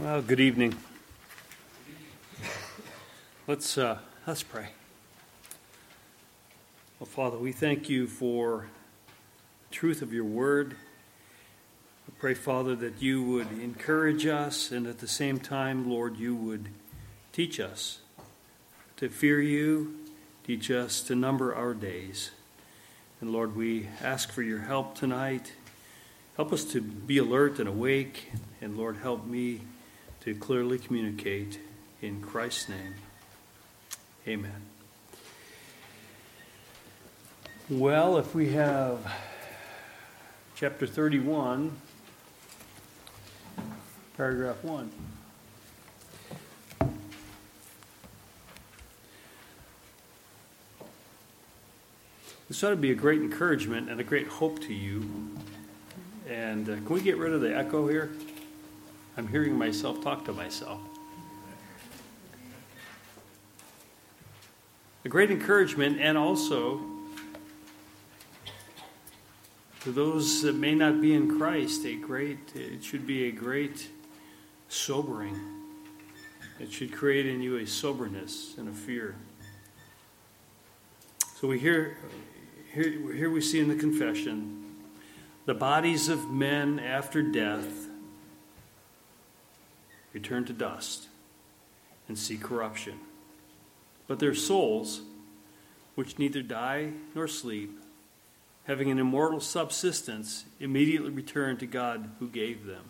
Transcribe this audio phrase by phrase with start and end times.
[0.00, 0.74] Well, good evening.
[3.46, 4.68] Let's uh, let's pray.
[6.98, 8.68] Well, Father, we thank you for
[9.68, 10.76] the truth of your word.
[12.08, 16.34] We pray, Father, that you would encourage us, and at the same time, Lord, you
[16.34, 16.70] would
[17.34, 17.98] teach us
[18.96, 19.94] to fear you,
[20.46, 22.30] teach us to number our days.
[23.20, 25.52] And Lord, we ask for your help tonight.
[26.36, 28.32] Help us to be alert and awake,
[28.62, 29.60] and Lord, help me
[30.24, 31.58] to clearly communicate
[32.00, 32.94] in Christ's name.
[34.28, 34.62] Amen.
[37.68, 39.12] Well, if we have
[40.54, 41.72] chapter 31,
[44.16, 44.92] paragraph 1.
[52.46, 55.30] This ought to be a great encouragement and a great hope to you.
[56.28, 58.12] And uh, can we get rid of the echo here?
[59.16, 60.80] I'm hearing myself talk to myself.
[65.04, 66.80] A great encouragement, and also
[69.80, 73.88] to those that may not be in Christ, a great, it should be a great
[74.68, 75.38] sobering.
[76.60, 79.16] It should create in you a soberness and a fear.
[81.34, 81.98] So we hear,
[82.72, 84.76] here, here we see in the confession
[85.44, 87.81] the bodies of men after death
[90.12, 91.08] return to dust
[92.08, 92.98] and see corruption.
[94.06, 95.02] But their souls,
[95.94, 97.78] which neither die nor sleep,
[98.64, 102.84] having an immortal subsistence, immediately return to God who gave them.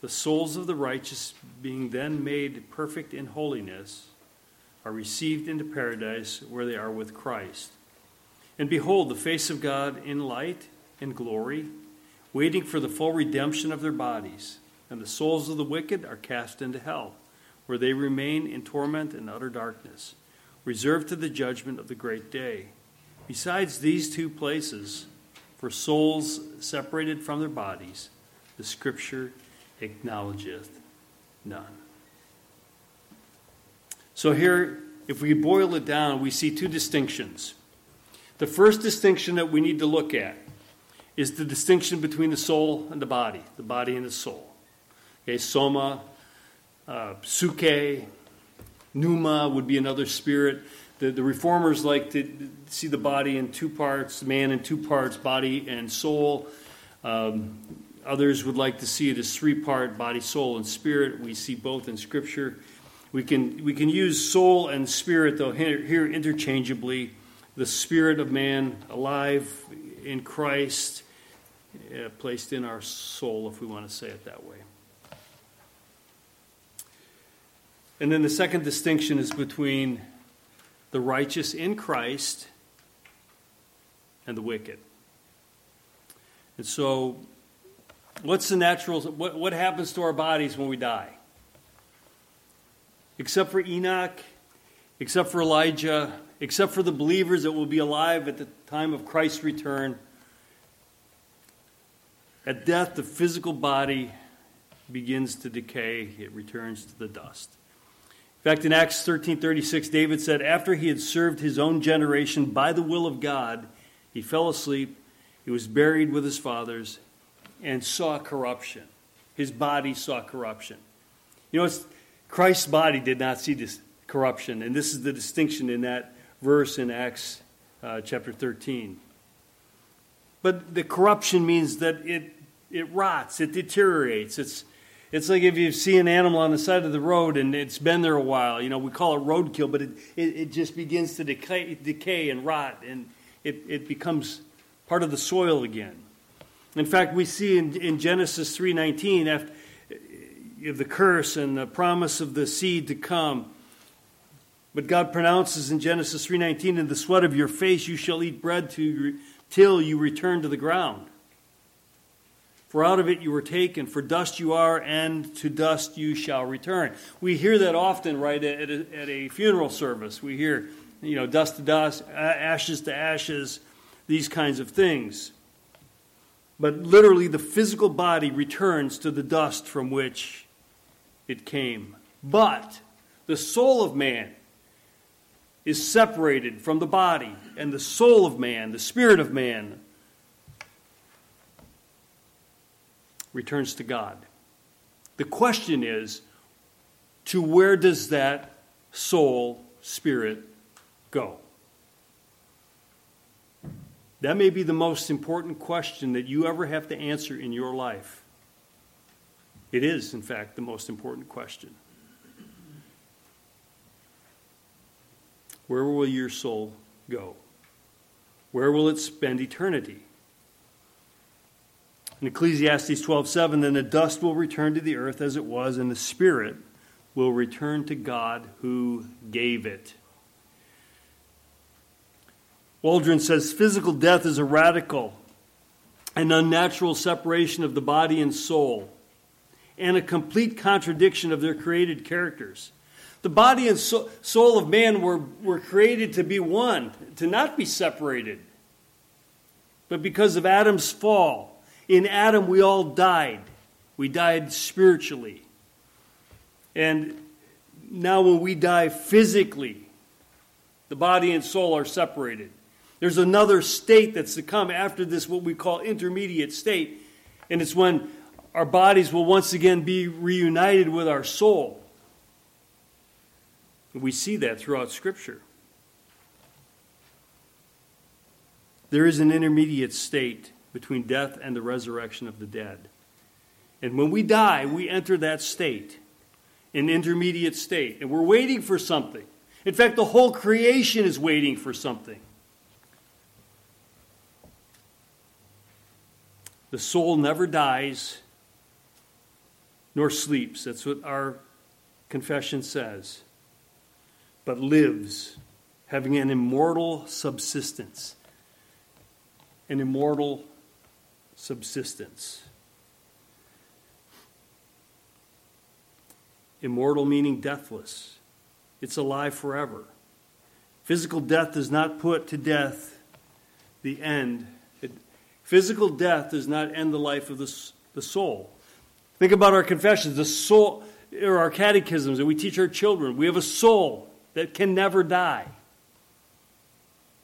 [0.00, 4.08] The souls of the righteous, being then made perfect in holiness,
[4.84, 7.72] are received into paradise where they are with Christ.
[8.58, 10.68] And behold, the face of God in light
[11.00, 11.66] and glory,
[12.32, 14.58] waiting for the full redemption of their bodies
[14.90, 17.14] and the souls of the wicked are cast into hell,
[17.66, 20.14] where they remain in torment and utter darkness,
[20.64, 22.68] reserved to the judgment of the great day.
[23.26, 25.06] Besides these two places,
[25.58, 28.10] for souls separated from their bodies,
[28.56, 29.32] the Scripture
[29.80, 30.80] acknowledgeth
[31.44, 31.76] none.
[34.14, 37.54] So here, if we boil it down, we see two distinctions.
[38.38, 40.36] The first distinction that we need to look at
[41.16, 44.47] is the distinction between the soul and the body, the body and the soul.
[45.36, 46.00] Soma,
[46.86, 48.06] uh, psuche,
[48.94, 50.62] pneuma would be another spirit.
[50.98, 55.16] The, the reformers like to see the body in two parts, man in two parts,
[55.16, 56.48] body and soul.
[57.04, 57.58] Um,
[58.04, 61.20] others would like to see it as three part body, soul, and spirit.
[61.20, 62.58] We see both in Scripture.
[63.12, 67.12] We can, we can use soul and spirit, though, here, here interchangeably.
[67.56, 69.64] The spirit of man alive
[70.04, 71.02] in Christ,
[71.92, 74.58] uh, placed in our soul, if we want to say it that way.
[78.00, 80.00] And then the second distinction is between
[80.90, 82.46] the righteous in Christ
[84.26, 84.78] and the wicked.
[86.56, 87.16] And so,
[88.22, 91.10] what's the natural, what, what happens to our bodies when we die?
[93.18, 94.22] Except for Enoch,
[95.00, 99.04] except for Elijah, except for the believers that will be alive at the time of
[99.04, 99.98] Christ's return,
[102.46, 104.12] at death, the physical body
[104.90, 107.50] begins to decay, it returns to the dust.
[108.48, 112.72] In fact, in Acts 13:36, David said, "After he had served his own generation by
[112.72, 113.68] the will of God,
[114.14, 114.96] he fell asleep.
[115.44, 116.98] He was buried with his fathers
[117.62, 118.84] and saw corruption.
[119.34, 120.78] His body saw corruption.
[121.52, 121.70] You know,
[122.28, 126.78] Christ's body did not see this corruption, and this is the distinction in that verse
[126.78, 127.42] in Acts
[127.82, 128.98] uh, chapter 13.
[130.40, 132.32] But the corruption means that it
[132.70, 134.64] it rots, it deteriorates, it's
[135.10, 137.78] it's like if you see an animal on the side of the road and it's
[137.78, 138.60] been there a while.
[138.60, 142.30] You know, we call it roadkill, but it, it, it just begins to decay, decay
[142.30, 143.08] and rot, and
[143.44, 144.42] it, it becomes
[144.86, 145.96] part of the soil again.
[146.76, 149.52] In fact, we see in, in Genesis 3.19, after
[150.60, 153.50] the curse and the promise of the seed to come.
[154.74, 158.42] But God pronounces in Genesis 3.19, In the sweat of your face you shall eat
[158.42, 159.18] bread to,
[159.50, 161.06] till you return to the ground.
[162.68, 166.14] For out of it you were taken, for dust you are, and to dust you
[166.14, 166.94] shall return.
[167.20, 170.22] We hear that often, right, at a, at a funeral service.
[170.22, 170.68] We hear,
[171.00, 173.60] you know, dust to dust, ashes to ashes,
[174.06, 175.32] these kinds of things.
[176.60, 180.46] But literally, the physical body returns to the dust from which
[181.26, 181.96] it came.
[182.22, 182.80] But
[183.26, 184.34] the soul of man
[185.64, 189.80] is separated from the body, and the soul of man, the spirit of man,
[193.38, 194.18] returns to God.
[195.16, 196.22] The question is
[197.26, 198.50] to where does that
[198.90, 200.40] soul, spirit
[201.12, 201.36] go?
[204.22, 207.72] That may be the most important question that you ever have to answer in your
[207.76, 208.24] life.
[209.70, 211.76] It is, in fact, the most important question.
[215.68, 216.72] Where will your soul
[217.08, 217.36] go?
[218.50, 220.02] Where will it spend eternity?
[222.20, 225.90] In Ecclesiastes 12:7, then the dust will return to the earth as it was, and
[225.90, 226.56] the spirit
[227.14, 229.94] will return to God who gave it.
[232.82, 235.14] Waldron says physical death is a radical
[236.14, 238.90] and unnatural separation of the body and soul,
[239.76, 242.72] and a complete contradiction of their created characters.
[243.22, 247.64] The body and soul of man were, were created to be one, to not be
[247.64, 248.40] separated.
[249.88, 251.57] But because of Adam's fall,
[251.88, 253.40] in Adam we all died.
[253.96, 255.42] We died spiritually.
[256.74, 257.20] And
[257.90, 259.88] now, when we die physically,
[260.88, 262.50] the body and soul are separated.
[263.00, 267.00] There's another state that's to come after this, what we call intermediate state,
[267.48, 268.10] and it's when
[268.54, 271.82] our bodies will once again be reunited with our soul.
[273.94, 275.40] We see that throughout Scripture.
[278.90, 282.88] There is an intermediate state between death and the resurrection of the dead.
[283.80, 285.98] And when we die, we enter that state,
[286.74, 289.24] an intermediate state, and we're waiting for something.
[289.64, 292.20] In fact, the whole creation is waiting for something.
[296.70, 298.18] The soul never dies
[299.94, 300.64] nor sleeps.
[300.64, 301.38] That's what our
[302.08, 303.22] confession says.
[304.44, 305.38] But lives,
[305.86, 308.14] having an immortal subsistence.
[309.68, 310.44] An immortal
[311.38, 312.42] subsistence.
[316.60, 318.16] Immortal meaning deathless,
[318.80, 319.84] it's alive forever.
[320.82, 322.98] Physical death does not put to death
[323.82, 324.46] the end
[325.48, 327.50] Physical death does not end the life of the,
[327.94, 328.50] the soul.
[329.18, 330.84] Think about our confessions, the soul,
[331.22, 333.16] or our catechisms that we teach our children.
[333.16, 335.46] We have a soul that can never die,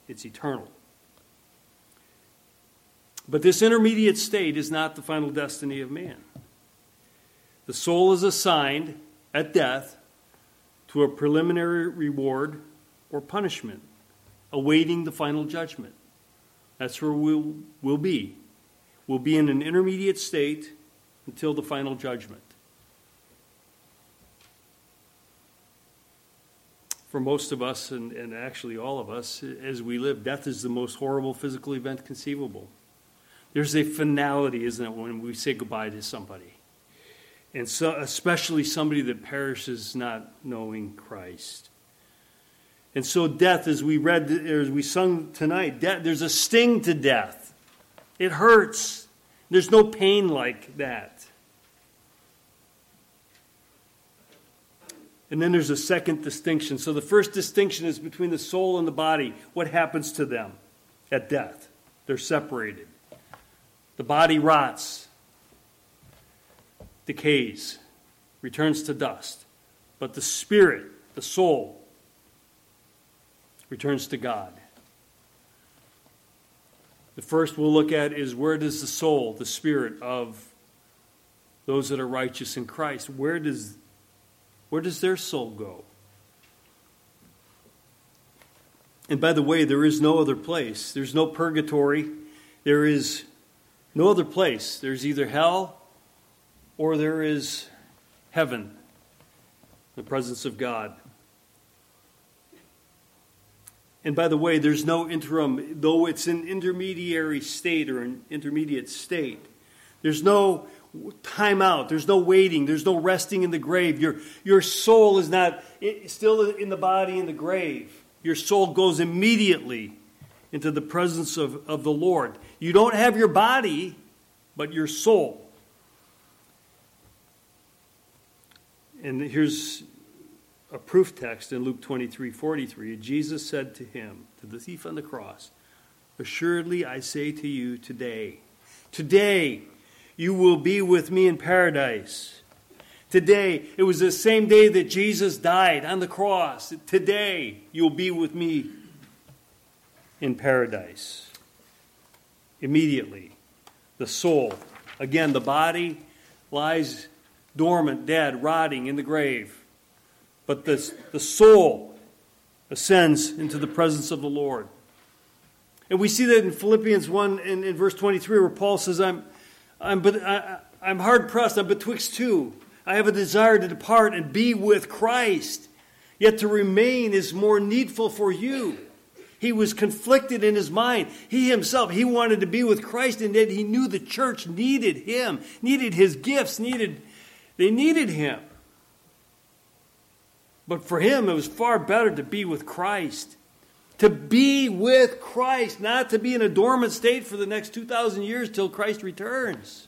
[0.07, 0.67] it's eternal.
[3.27, 6.17] But this intermediate state is not the final destiny of man.
[7.65, 8.99] The soul is assigned
[9.33, 9.97] at death
[10.89, 12.61] to a preliminary reward
[13.11, 13.81] or punishment,
[14.53, 15.93] awaiting the final judgment.
[16.77, 18.37] That's where we'll, we'll be.
[19.07, 20.73] We'll be in an intermediate state
[21.25, 22.41] until the final judgment.
[27.07, 30.61] For most of us, and, and actually all of us, as we live, death is
[30.61, 32.67] the most horrible physical event conceivable.
[33.55, 36.55] There's a finality, isn't it, when we say goodbye to somebody?
[37.53, 41.69] And so, especially somebody that perishes not knowing Christ.
[42.93, 46.93] And so, death, as we read, as we sung tonight, death, there's a sting to
[46.93, 47.53] death.
[48.19, 49.07] It hurts.
[49.49, 51.25] There's no pain like that.
[55.31, 56.77] And then there's a second distinction.
[56.77, 59.33] So, the first distinction is between the soul and the body.
[59.53, 60.57] What happens to them
[61.09, 61.69] at death?
[62.05, 62.89] They're separated.
[63.97, 65.07] The body rots,
[67.05, 67.79] decays,
[68.41, 69.45] returns to dust.
[69.99, 70.85] But the spirit,
[71.15, 71.81] the soul,
[73.69, 74.53] returns to God.
[77.15, 80.45] The first we'll look at is where does the soul, the spirit of
[81.65, 83.77] those that are righteous in Christ, where does
[84.69, 85.83] where does their soul go?
[89.07, 90.91] And by the way, there is no other place.
[90.91, 92.09] There's no purgatory.
[92.63, 93.23] There is
[93.95, 94.77] no other place.
[94.77, 95.81] There's either hell
[96.77, 97.67] or there is
[98.31, 98.75] heaven,
[99.95, 100.93] the presence of God.
[104.03, 108.89] And by the way, there's no interim, though it's an intermediary state or an intermediate
[108.89, 109.43] state.
[110.03, 110.67] There's no
[111.23, 111.89] time out.
[111.89, 112.65] There's no waiting.
[112.65, 113.99] There's no resting in the grave.
[113.99, 115.63] Your, your soul is not
[116.05, 118.03] still in the body in the grave.
[118.21, 119.97] Your soul goes immediately
[120.55, 122.37] into the presence of, of the Lord.
[122.59, 123.97] You don't have your body,
[124.55, 125.45] but your soul.
[129.03, 129.83] And here's
[130.71, 132.95] a proof text in Luke 23 43.
[132.95, 135.51] Jesus said to him, to the thief on the cross,
[136.17, 138.39] Assuredly I say to you today,
[138.93, 139.63] today
[140.15, 142.43] you will be with me in paradise.
[143.09, 146.73] Today, it was the same day that Jesus died on the cross.
[146.87, 148.69] Today, you'll be with me
[150.21, 151.31] in paradise.
[152.61, 153.31] Immediately,
[153.97, 154.53] the soul,
[154.99, 155.99] again, the body
[156.51, 157.07] lies
[157.55, 159.63] dormant, dead, rotting in the grave.
[160.45, 161.97] But the, the soul
[162.69, 164.67] ascends into the presence of the Lord.
[165.89, 169.23] And we see that in Philippians 1 in, in verse 23 where Paul says, I'm,
[169.79, 170.15] I'm, but
[170.81, 172.53] I'm hard pressed, I'm betwixt two.
[172.85, 175.67] I have a desire to depart and be with Christ,
[176.19, 178.77] yet to remain is more needful for you.
[179.39, 181.09] He was conflicted in his mind.
[181.27, 184.97] He himself, he wanted to be with Christ, and yet he knew the church needed
[184.97, 187.01] him, needed his gifts, needed
[187.57, 188.39] they needed him.
[190.67, 193.37] But for him, it was far better to be with Christ.
[193.99, 198.23] To be with Christ, not to be in a dormant state for the next 2,000
[198.23, 199.87] years till Christ returns.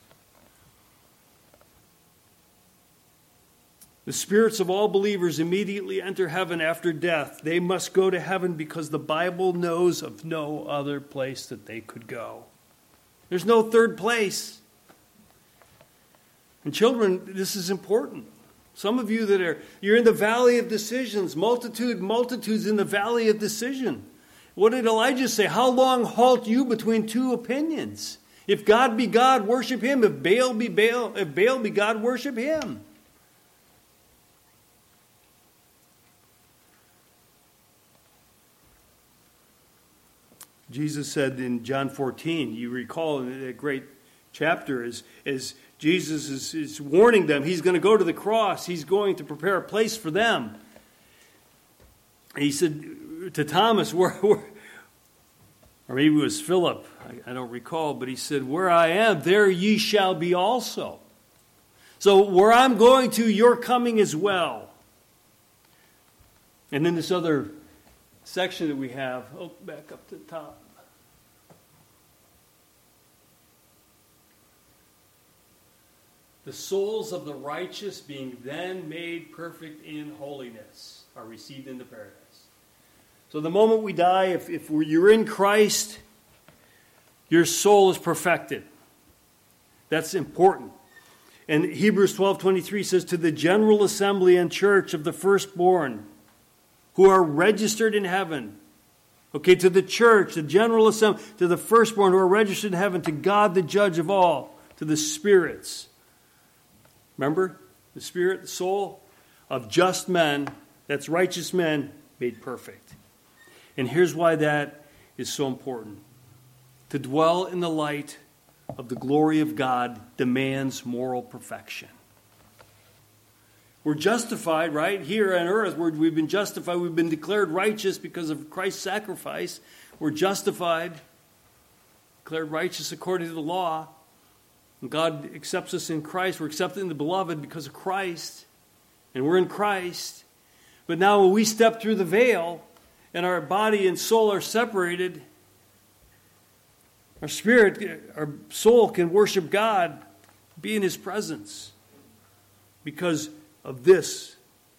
[4.07, 7.41] The spirits of all believers immediately enter heaven after death.
[7.43, 11.81] They must go to heaven because the Bible knows of no other place that they
[11.81, 12.45] could go.
[13.27, 14.61] There's no third place.
[16.63, 18.27] And children, this is important.
[18.75, 22.85] Some of you that are you're in the valley of decisions, multitude multitudes in the
[22.85, 24.05] valley of decision.
[24.55, 25.47] What did Elijah say?
[25.47, 28.19] How long halt you between two opinions?
[28.47, 30.05] If God be God, worship him.
[30.05, 32.85] If Baal be Baal, if Baal be God, worship him.
[40.77, 43.83] Jesus said in John 14, you recall in that great
[44.31, 48.67] chapter, as, as Jesus is, is warning them, he's going to go to the cross,
[48.67, 50.55] he's going to prepare a place for them.
[52.37, 54.43] He said to Thomas, where, where
[55.89, 59.23] or maybe it was Philip, I, I don't recall, but he said, Where I am,
[59.23, 60.99] there ye shall be also.
[61.97, 64.69] So where I'm going to, you're coming as well.
[66.71, 67.49] And then this other
[68.25, 69.25] section that we have.
[69.39, 70.61] Oh, back up to the top.
[76.47, 82.45] The souls of the righteous, being then made perfect in holiness, are received into paradise.
[83.29, 85.99] So the moment we die, if, if you're in Christ,
[87.27, 88.63] your soul is perfected.
[89.89, 90.71] That's important.
[91.49, 96.05] And Hebrews 12:23 says to the general assembly and church of the firstborn
[96.93, 98.57] who are registered in heaven.
[99.35, 103.01] Okay, to the church, the general assembly, to the firstborn who are registered in heaven,
[103.01, 105.86] to God, the judge of all, to the spirits.
[107.17, 107.59] Remember?
[107.95, 109.01] The spirit, the soul
[109.49, 110.47] of just men,
[110.87, 112.93] that's righteous men, made perfect.
[113.75, 114.85] And here's why that
[115.17, 115.99] is so important.
[116.89, 118.17] To dwell in the light
[118.77, 121.89] of the glory of God demands moral perfection.
[123.83, 125.01] We're justified, right?
[125.01, 126.75] Here on earth, we have been justified.
[126.75, 129.61] We've been declared righteous because of Christ's sacrifice.
[129.99, 130.93] We're justified,
[132.23, 133.87] declared righteous according to the law.
[134.85, 136.39] God accepts us in Christ.
[136.39, 138.45] We're accepted in the beloved because of Christ.
[139.15, 140.23] And we're in Christ.
[140.85, 142.61] But now when we step through the veil
[143.13, 145.23] and our body and soul are separated,
[147.21, 149.99] our spirit, our soul can worship God,
[150.61, 151.71] be in His presence.
[152.83, 153.31] Because
[153.63, 154.35] of this,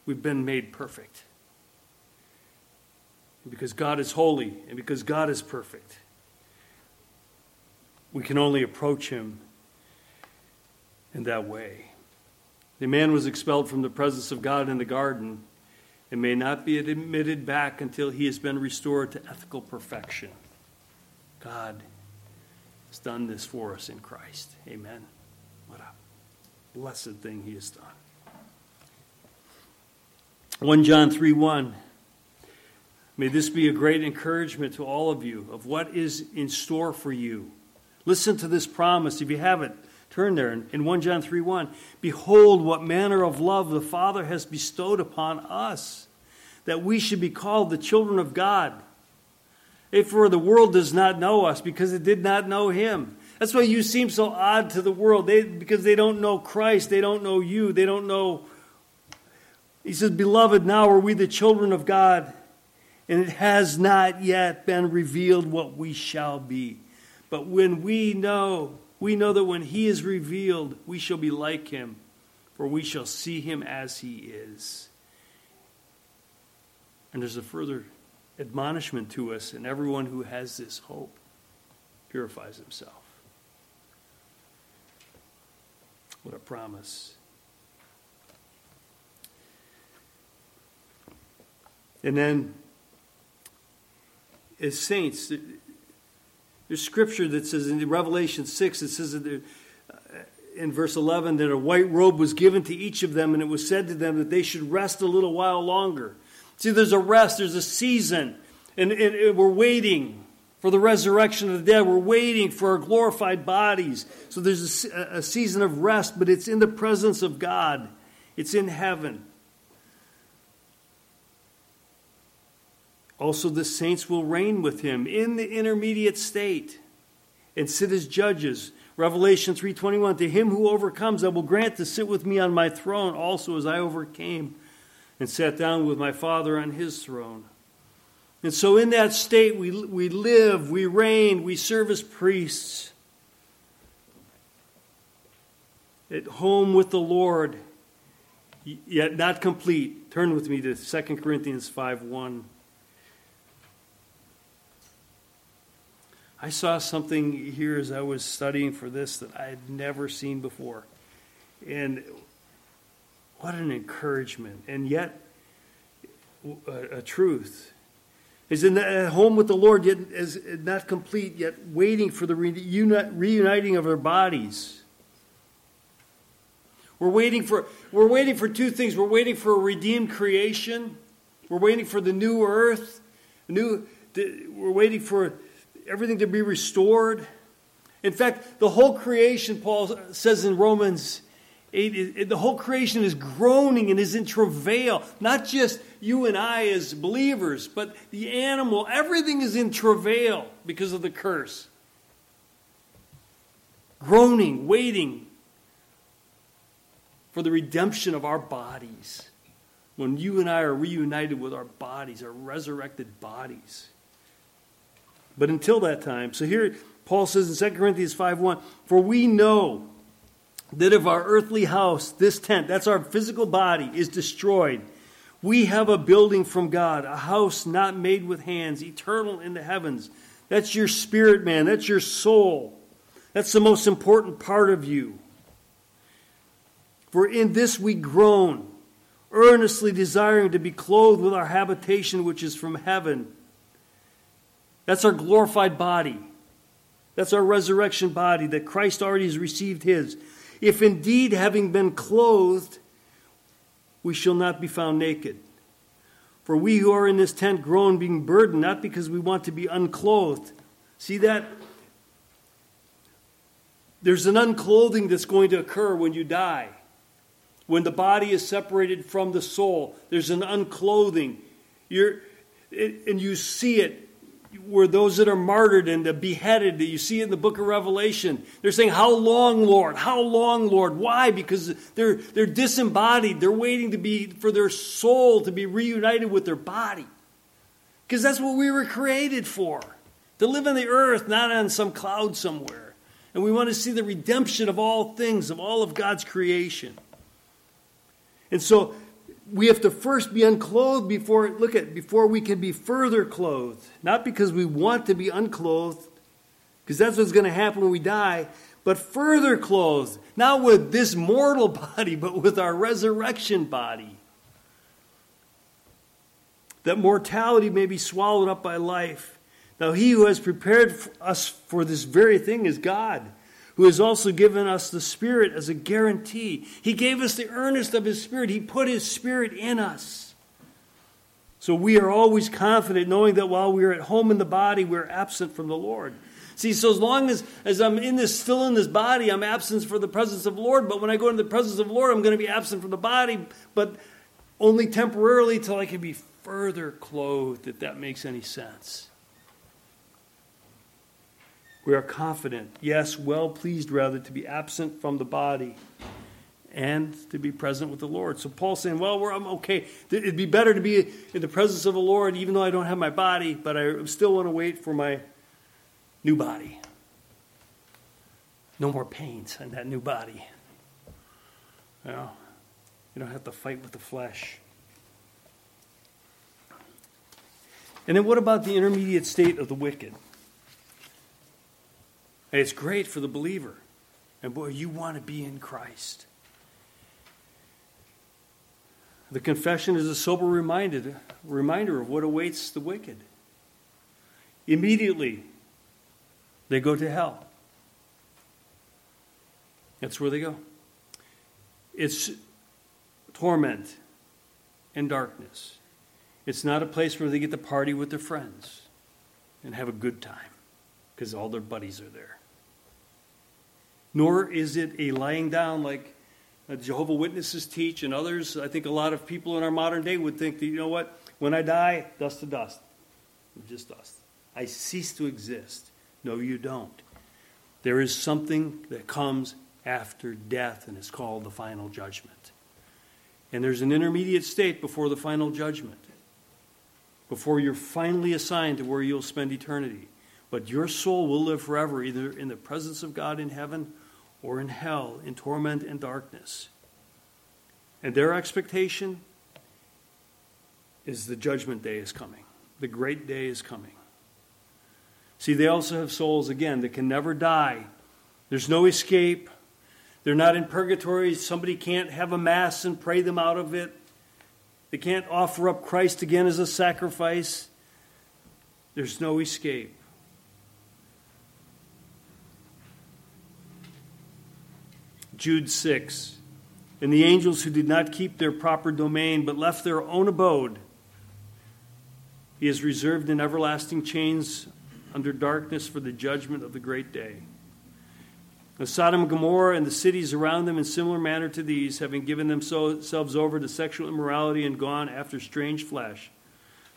[0.07, 1.25] we've been made perfect.
[3.49, 5.99] Because God is holy and because God is perfect,
[8.13, 9.41] we can only approach Him
[11.19, 11.85] in that way.
[12.79, 15.43] The man was expelled from the presence of God in the garden
[16.13, 20.31] and may not be admitted back until he has been restored to ethical perfection.
[21.41, 21.83] God
[22.89, 24.53] has done this for us in Christ.
[24.69, 25.05] Amen.
[25.67, 25.91] What a
[26.73, 27.85] blessed thing he has done.
[30.61, 31.75] 1 John 3 1.
[33.17, 36.93] May this be a great encouragement to all of you of what is in store
[36.93, 37.51] for you.
[38.05, 39.21] Listen to this promise.
[39.21, 39.75] If you haven't,
[40.19, 41.69] turn there in 1 John 3 1.
[42.01, 46.09] Behold, what manner of love the Father has bestowed upon us,
[46.65, 48.83] that we should be called the children of God.
[49.93, 53.17] If for the world does not know us because it did not know him.
[53.39, 55.29] That's why you seem so odd to the world.
[55.29, 58.45] They, because they don't know Christ, they don't know you, they don't know
[59.85, 62.35] he says, Beloved, now are we the children of God,
[63.09, 66.81] and it has not yet been revealed what we shall be.
[67.31, 71.69] But when we know, we know that when he is revealed, we shall be like
[71.69, 71.97] him,
[72.55, 74.89] for we shall see him as he is.
[77.13, 77.85] And there's a further
[78.39, 81.17] admonishment to us, and everyone who has this hope
[82.09, 82.93] purifies himself.
[86.23, 87.15] What a promise.
[92.03, 92.55] And then,
[94.61, 95.33] as saints,
[96.69, 99.43] there's scripture that says in Revelation 6, it says that
[99.91, 99.97] uh,
[100.55, 103.47] in verse 11 that a white robe was given to each of them, and it
[103.47, 106.15] was said to them that they should rest a little while longer.
[106.59, 108.37] See, there's a rest, there's a season,
[108.77, 110.25] and, and, and we're waiting
[110.61, 111.83] for the resurrection of the dead.
[111.83, 114.07] We're waiting for our glorified bodies.
[114.29, 117.89] So there's a, a season of rest, but it's in the presence of God,
[118.37, 119.25] it's in heaven.
[123.19, 126.79] Also, the saints will reign with him in the intermediate state
[127.57, 128.71] and sit as judges.
[128.97, 132.69] Revelation 3:21 To him who overcomes I will grant to sit with me on my
[132.69, 134.55] throne also as I overcame
[135.19, 137.45] and sat down with my Father on his throne.
[138.43, 142.93] And so in that state we we live, we reign, we serve as priests.
[146.11, 147.59] At home with the Lord,
[148.65, 150.11] yet not complete.
[150.11, 152.45] Turn with me to 2 Corinthians 5 1.
[156.41, 160.41] I saw something here as I was studying for this that I had never seen
[160.41, 160.85] before.
[161.67, 162.05] And
[163.41, 165.21] what an encouragement, and yet
[166.67, 167.73] a, a truth.
[168.51, 172.35] Is in at home with the Lord, yet is not complete, yet waiting for the
[172.35, 174.83] reuniting of our bodies.
[176.99, 178.97] We're waiting for we're waiting for two things.
[178.97, 180.97] We're waiting for a redeemed creation.
[181.49, 183.01] We're waiting for the new earth.
[183.49, 183.87] New.
[184.17, 185.35] We're waiting for
[185.89, 187.27] everything to be restored.
[188.03, 191.23] In fact, the whole creation, Paul says in Romans
[191.73, 195.03] 8, the whole creation is groaning and is in travail.
[195.21, 200.93] Not just you and I as believers, but the animal, everything is in travail because
[200.93, 201.69] of the curse.
[203.99, 205.27] Groaning, waiting
[207.33, 209.29] for the redemption of our bodies.
[209.97, 213.89] When you and I are reunited with our bodies, our resurrected bodies.
[215.39, 219.27] But until that time, so here Paul says in 2 Corinthians 5 1, For we
[219.27, 219.89] know
[220.75, 224.83] that if our earthly house, this tent, that's our physical body, is destroyed,
[225.41, 229.63] we have a building from God, a house not made with hands, eternal in the
[229.63, 230.11] heavens.
[230.49, 231.67] That's your spirit, man.
[231.67, 232.79] That's your soul.
[233.33, 235.19] That's the most important part of you.
[237.11, 238.71] For in this we groan,
[239.31, 243.33] earnestly desiring to be clothed with our habitation which is from heaven
[244.89, 246.19] that's our glorified body.
[247.15, 250.17] That's our resurrection body that Christ already has received his.
[250.63, 252.79] If indeed, having been clothed,
[254.03, 255.41] we shall not be found naked.
[256.43, 259.51] For we who are in this tent groan being burdened, not because we want to
[259.51, 260.53] be unclothed.
[260.97, 261.45] See that?
[264.01, 266.71] There's an unclothing that's going to occur when you die.
[267.67, 271.37] When the body is separated from the soul, there's an unclothing.
[271.91, 272.23] You're,
[272.73, 274.08] and you see it
[274.67, 278.45] were those that are martyred and beheaded that you see in the book of Revelation.
[278.63, 279.97] They're saying, How long, Lord?
[279.97, 280.97] How long, Lord?
[280.97, 281.31] Why?
[281.31, 283.41] Because they're, they're disembodied.
[283.41, 287.07] They're waiting to be for their soul to be reunited with their body.
[288.07, 289.81] Because that's what we were created for.
[290.39, 292.95] To live on the earth, not on some cloud somewhere.
[293.35, 296.97] And we want to see the redemption of all things, of all of God's creation.
[298.51, 298.95] And so
[299.53, 303.85] we have to first be unclothed before look at before we can be further clothed.
[304.03, 306.09] Not because we want to be unclothed
[306.85, 308.49] because that's what's going to happen when we die
[308.85, 310.19] but further clothed.
[310.37, 314.17] Not with this mortal body but with our resurrection body.
[316.85, 319.39] That mortality may be swallowed up by life.
[319.79, 323.31] Now he who has prepared us for this very thing is god
[323.79, 326.67] who has also given us the Spirit as a guarantee.
[326.83, 330.35] He gave us the earnest of His Spirit, He put His Spirit in us.
[331.61, 334.85] So we are always confident knowing that while we are at home in the body,
[334.85, 336.15] we're absent from the Lord.
[336.57, 339.85] See, so as long as, as I'm in this, still in this body, I'm absent
[339.85, 340.89] for the presence of the Lord.
[340.89, 342.83] But when I go into the presence of the Lord, I'm going to be absent
[342.83, 343.95] from the body, but
[344.59, 349.08] only temporarily till I can be further clothed, if that makes any sense.
[351.89, 355.75] We are confident, yes, well pleased rather, to be absent from the body
[356.71, 358.39] and to be present with the Lord.
[358.39, 359.87] So Paul's saying, well, I'm okay.
[360.11, 362.85] It'd be better to be in the presence of the Lord, even though I don't
[362.85, 365.21] have my body, but I still want to wait for my
[366.23, 366.79] new body.
[368.79, 370.45] No more pains in that new body.
[372.05, 372.31] You know,
[373.15, 374.59] you don't have to fight with the flesh.
[378.07, 380.13] And then what about the intermediate state of the wicked?
[382.53, 383.75] And it's great for the believer.
[384.43, 386.27] And boy, you want to be in Christ.
[389.31, 393.19] The confession is a sober reminder, reminder of what awaits the wicked.
[394.67, 395.43] Immediately,
[396.69, 397.47] they go to hell.
[400.01, 400.57] That's where they go.
[401.95, 402.31] It's
[403.35, 403.97] torment
[404.95, 405.79] and darkness.
[406.47, 408.83] It's not a place where they get to party with their friends
[409.63, 410.53] and have a good time
[411.15, 412.38] because all their buddies are there.
[414.19, 416.13] Nor is it a lying down like
[416.69, 418.57] uh, Jehovah Witnesses teach and others.
[418.57, 420.89] I think a lot of people in our modern day would think that, you know
[420.89, 422.81] what, when I die, dust to dust.
[423.69, 424.15] just dust.
[424.57, 425.93] I cease to exist.
[426.25, 427.01] No, you don't.
[427.85, 429.55] There is something that comes
[429.87, 432.51] after death, and it's called the final judgment.
[433.53, 436.05] And there's an intermediate state before the final judgment,
[437.29, 440.09] before you're finally assigned to where you'll spend eternity.
[440.51, 443.93] But your soul will live forever, either in the presence of God in heaven
[444.43, 446.69] or in hell, in torment and darkness.
[448.03, 449.21] And their expectation
[451.05, 452.45] is the judgment day is coming,
[452.81, 453.93] the great day is coming.
[455.39, 457.87] See, they also have souls, again, that can never die.
[458.49, 459.49] There's no escape.
[460.25, 461.35] They're not in purgatory.
[461.35, 463.95] Somebody can't have a mass and pray them out of it.
[464.91, 467.69] They can't offer up Christ again as a sacrifice.
[468.95, 469.95] There's no escape.
[475.39, 476.37] Jude 6.
[477.01, 480.79] And the angels who did not keep their proper domain, but left their own abode,
[482.59, 484.67] he has reserved in everlasting chains
[485.15, 487.37] under darkness for the judgment of the great day.
[488.81, 492.25] Now, Sodom and Gomorrah and the cities around them, in similar manner to these, having
[492.25, 496.31] given themselves over to sexual immorality and gone after strange flesh,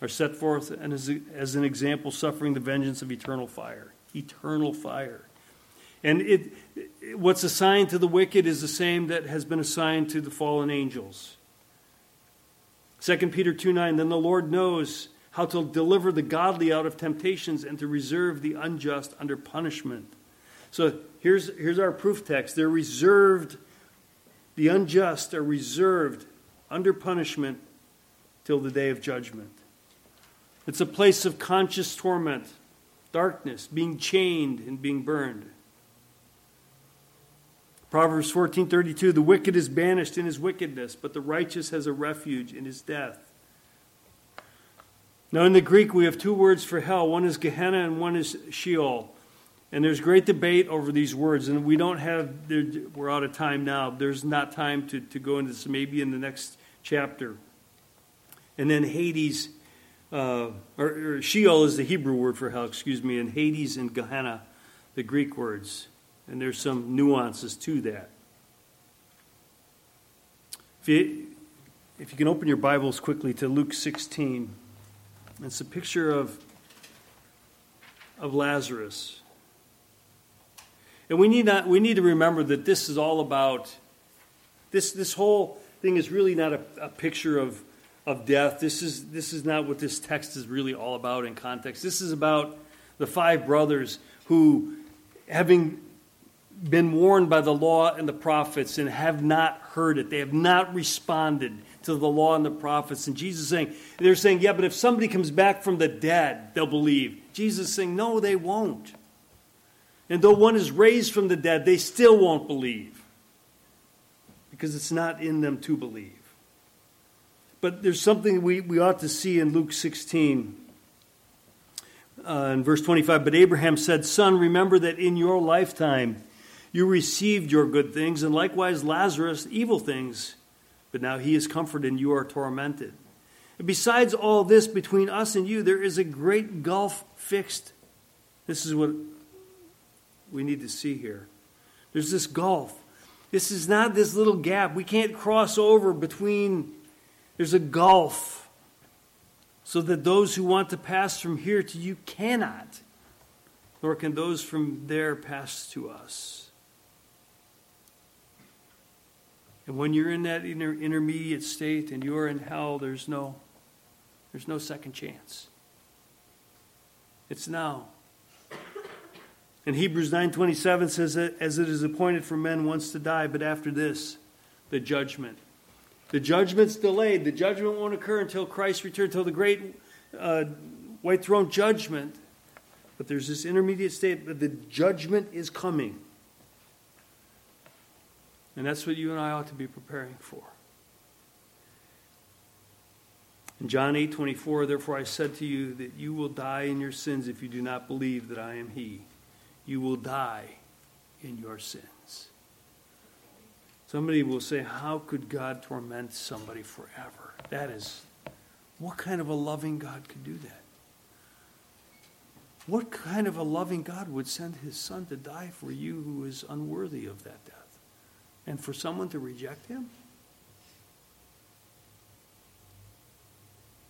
[0.02, 3.94] are set forth as, as an example, suffering the vengeance of eternal fire.
[4.16, 5.28] Eternal fire.
[6.04, 6.54] And it,
[7.16, 10.70] what's assigned to the wicked is the same that has been assigned to the fallen
[10.70, 11.38] angels.
[13.02, 16.98] 2 Peter 2 9, then the Lord knows how to deliver the godly out of
[16.98, 20.14] temptations and to reserve the unjust under punishment.
[20.72, 22.56] So here's, here's our proof text.
[22.56, 23.58] They're reserved,
[24.56, 26.26] the unjust are reserved
[26.70, 27.60] under punishment
[28.44, 29.52] till the day of judgment.
[30.68, 32.48] It's a place of conscious torment,
[33.12, 35.50] darkness, being chained and being burned.
[37.92, 42.54] Proverbs 14:32 The wicked is banished in his wickedness, but the righteous has a refuge
[42.54, 43.32] in his death.
[45.32, 47.08] Now in the Greek we have two words for hell.
[47.08, 49.14] One is Gehenna and one is Sheol.
[49.74, 52.30] And there's great debate over these words, and we don't have,
[52.94, 53.90] we're out of time now.
[53.90, 57.38] There's not time to, to go into this, maybe in the next chapter.
[58.58, 59.48] And then Hades,
[60.12, 63.94] uh, or, or Sheol is the Hebrew word for hell, excuse me, and Hades and
[63.94, 64.42] Gehenna,
[64.96, 65.88] the Greek words
[66.28, 68.10] and there's some nuances to that.
[70.82, 71.28] If you,
[72.00, 74.50] if you can open your Bibles quickly to Luke 16,
[75.44, 76.40] it's a picture of,
[78.20, 79.22] of Lazarus.
[81.10, 83.76] And we need, not, we need to remember that this is all about,
[84.72, 87.62] this, this whole thing is really not a, a picture of,
[88.06, 88.60] of death.
[88.60, 91.84] This is, this is not what this text is really all about in context.
[91.84, 92.58] This is about
[92.98, 94.78] the five brothers who,
[95.28, 95.82] having
[96.64, 100.10] been warned by the law and the prophets and have not heard it.
[100.10, 103.08] They have not responded to the law and the prophets.
[103.08, 106.68] And Jesus saying, they're saying, yeah, but if somebody comes back from the dead, they'll
[106.68, 107.22] believe.
[107.34, 108.94] Jesus saying, no, they won't.
[110.10, 113.02] And though one is raised from the dead, they still won't believe
[114.52, 116.12] because it's not in them to believe.
[117.62, 120.58] But there's something we, we ought to see in Luke 16.
[122.24, 126.22] Uh, in verse 25, but Abraham said, Son, remember that in your lifetime
[126.72, 130.36] you received your good things, and likewise Lazarus evil things,
[130.92, 132.94] but now he is comforted and you are tormented.
[133.58, 137.74] And besides all this, between us and you, there is a great gulf fixed.
[138.48, 138.92] This is what
[140.32, 141.28] we need to see here.
[141.94, 142.78] There's this gulf.
[143.32, 144.74] This is not this little gap.
[144.74, 146.74] We can't cross over between,
[147.38, 148.50] there's a gulf.
[149.64, 152.82] So that those who want to pass from here to you cannot,
[153.82, 156.51] nor can those from there pass to us.
[159.72, 163.36] And when you're in that inter- intermediate state and you're in hell, there's no,
[164.34, 165.48] there's no second chance.
[167.30, 167.88] It's now.
[169.66, 173.42] And Hebrews 9:27 says that as it is appointed for men once to die, but
[173.42, 174.18] after this,
[174.72, 175.38] the judgment.
[176.10, 177.24] The judgment's delayed.
[177.24, 179.80] The judgment won't occur until Christ returns, until the great
[180.20, 180.44] uh,
[181.02, 182.18] white throne judgment.
[182.98, 185.98] But there's this intermediate state that the judgment is coming.
[188.56, 190.44] And that's what you and I ought to be preparing for.
[193.60, 196.92] In John 8 24, therefore I said to you that you will die in your
[196.92, 199.02] sins if you do not believe that I am He.
[199.66, 200.56] You will die
[201.22, 202.30] in your sins.
[203.86, 207.36] Somebody will say, How could God torment somebody forever?
[207.50, 208.02] That is,
[208.80, 210.62] what kind of a loving God could do that?
[212.68, 216.24] What kind of a loving God would send his son to die for you who
[216.24, 217.61] is unworthy of that death?
[218.48, 219.90] And for someone to reject him?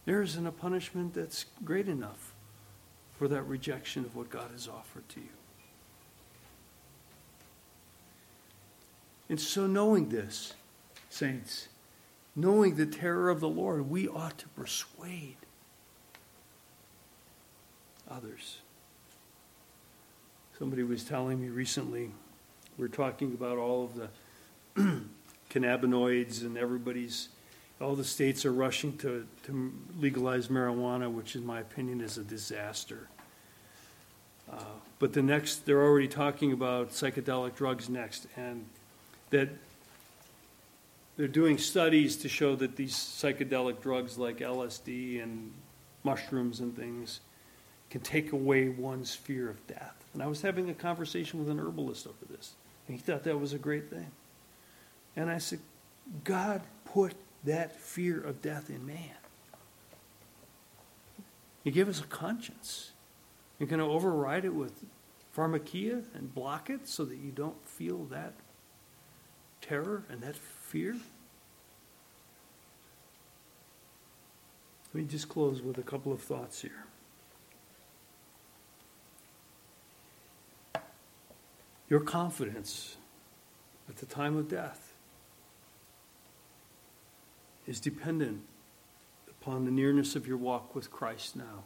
[0.06, 2.34] There isn't a punishment that's great enough
[3.18, 5.28] for that rejection of what God has offered to you.
[9.30, 10.56] And so, knowing this,
[11.10, 11.70] saints,
[12.36, 15.38] knowing the terror of the Lord, we ought to persuade
[18.10, 18.58] others.
[20.58, 22.12] Somebody was telling me recently,
[22.78, 24.10] we are talking about all of the
[25.50, 27.30] cannabinoids and everybody's,
[27.80, 32.24] all the states are rushing to, to legalize marijuana, which in my opinion is a
[32.24, 33.08] disaster.
[34.52, 34.64] Uh,
[35.00, 38.66] but the next, they're already talking about psychedelic drugs next, and
[39.30, 39.50] that
[41.18, 45.54] they're doing studies to show that these psychedelic drugs like LSD and
[46.04, 47.20] mushrooms and things
[47.90, 49.96] can take away one's fear of death.
[50.14, 52.54] And I was having a conversation with an herbalist over this,
[52.88, 54.08] and he thought that was a great thing.
[55.16, 55.60] And I said,
[56.24, 59.16] God put that fear of death in man.
[61.64, 62.92] He gave us a conscience.
[63.60, 64.84] You're going to override it with
[65.36, 68.34] pharmakeia and block it so that you don't feel that
[69.62, 70.98] terror and that fear?
[74.94, 76.86] Let me just close with a couple of thoughts here.
[81.88, 82.98] Your confidence
[83.88, 84.91] at the time of death
[87.72, 88.42] is dependent
[89.30, 91.64] upon the nearness of your walk with Christ now,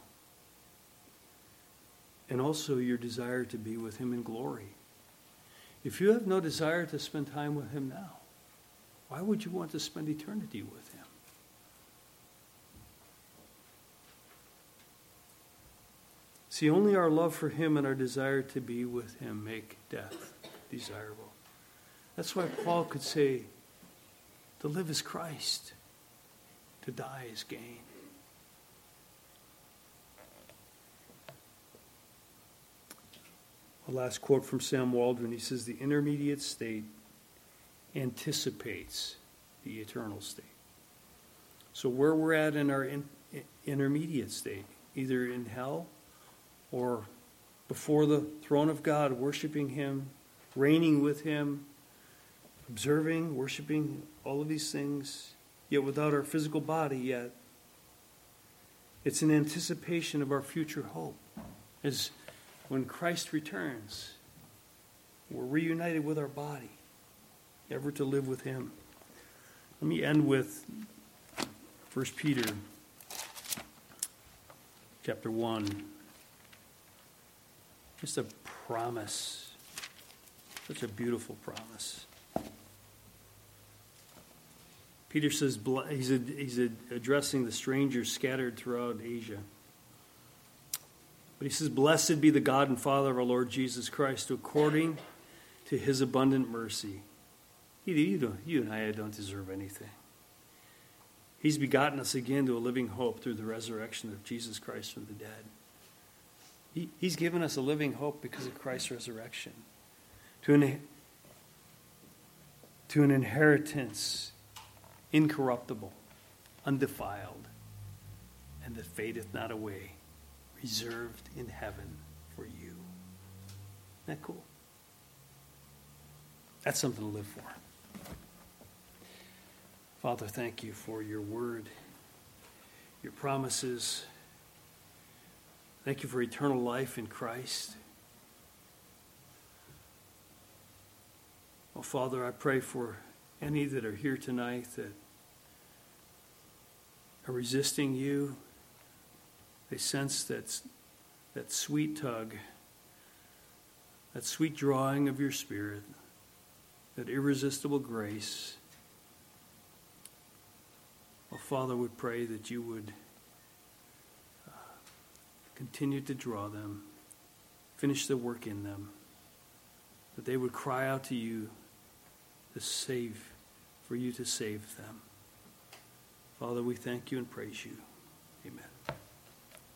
[2.30, 4.76] and also your desire to be with Him in glory.
[5.84, 8.18] If you have no desire to spend time with Him now,
[9.10, 11.06] why would you want to spend eternity with Him?
[16.50, 20.34] See, only our love for Him and our desire to be with Him make death
[20.70, 21.32] desirable.
[22.16, 23.46] That's why Paul could say,
[24.60, 25.74] to live is Christ,
[26.86, 27.80] to die is gain.
[33.88, 35.32] A last quote from Sam Waldron.
[35.32, 36.86] He says, The intermediate state
[37.96, 39.16] anticipates
[39.64, 40.46] the eternal state.
[41.74, 43.06] So, where we're at in our in,
[43.66, 45.88] intermediate state, either in hell
[46.72, 47.06] or
[47.68, 50.10] before the throne of God, worshiping Him,
[50.56, 51.66] reigning with Him,
[52.70, 55.35] observing, worshiping, all of these things,
[55.70, 57.32] yet without our physical body yet.
[59.04, 61.16] It's an anticipation of our future hope.
[61.84, 62.12] As
[62.70, 64.14] when Christ returns,
[65.30, 66.72] we're reunited with our body,
[67.70, 68.72] ever to live with Him.
[69.82, 70.66] Let me end with
[71.94, 72.54] 1 Peter
[75.04, 75.86] chapter 1.
[78.02, 78.26] Just a
[78.66, 79.52] promise,
[80.68, 82.06] such a beautiful promise.
[85.16, 86.58] Peter says he's, he's
[86.92, 89.38] addressing the strangers scattered throughout Asia.
[91.40, 94.98] But he says, Blessed be the God and Father of our Lord Jesus Christ, according
[95.70, 97.00] to his abundant mercy,
[97.86, 97.96] you,
[98.46, 99.92] you, and I don't deserve anything.
[101.40, 105.06] He's begotten us again to a living hope through the resurrection of Jesus Christ from
[105.06, 105.46] the dead.
[106.74, 109.54] He, he's given us a living hope because of Christ's resurrection.
[110.42, 110.82] To an,
[112.90, 114.34] to an inheritance
[115.16, 115.94] incorruptible,
[116.66, 117.48] undefiled,
[118.66, 119.94] and that fadeth not away
[120.62, 121.98] reserved in heaven
[122.36, 122.76] for you.
[124.04, 124.44] Isn't that cool?
[126.64, 127.44] That's something to live for.
[130.02, 131.70] Father, thank you for your word,
[133.02, 134.04] your promises.
[135.86, 137.72] Thank you for eternal life in Christ.
[141.74, 142.98] Well, Father, I pray for
[143.42, 144.92] any that are here tonight that
[147.28, 148.36] are resisting you,
[149.70, 150.62] they sense that,
[151.34, 152.36] that sweet tug,
[154.14, 155.84] that sweet drawing of your spirit,
[156.96, 158.58] that irresistible grace.
[161.32, 162.94] Well, Father, would pray that you would
[164.48, 164.52] uh,
[165.56, 166.84] continue to draw them,
[167.78, 168.90] finish the work in them,
[170.16, 171.50] that they would cry out to you
[172.54, 173.32] to save,
[173.84, 175.02] for you to save them.
[176.40, 177.78] Father, we thank you and praise you.
[178.46, 178.75] Amen.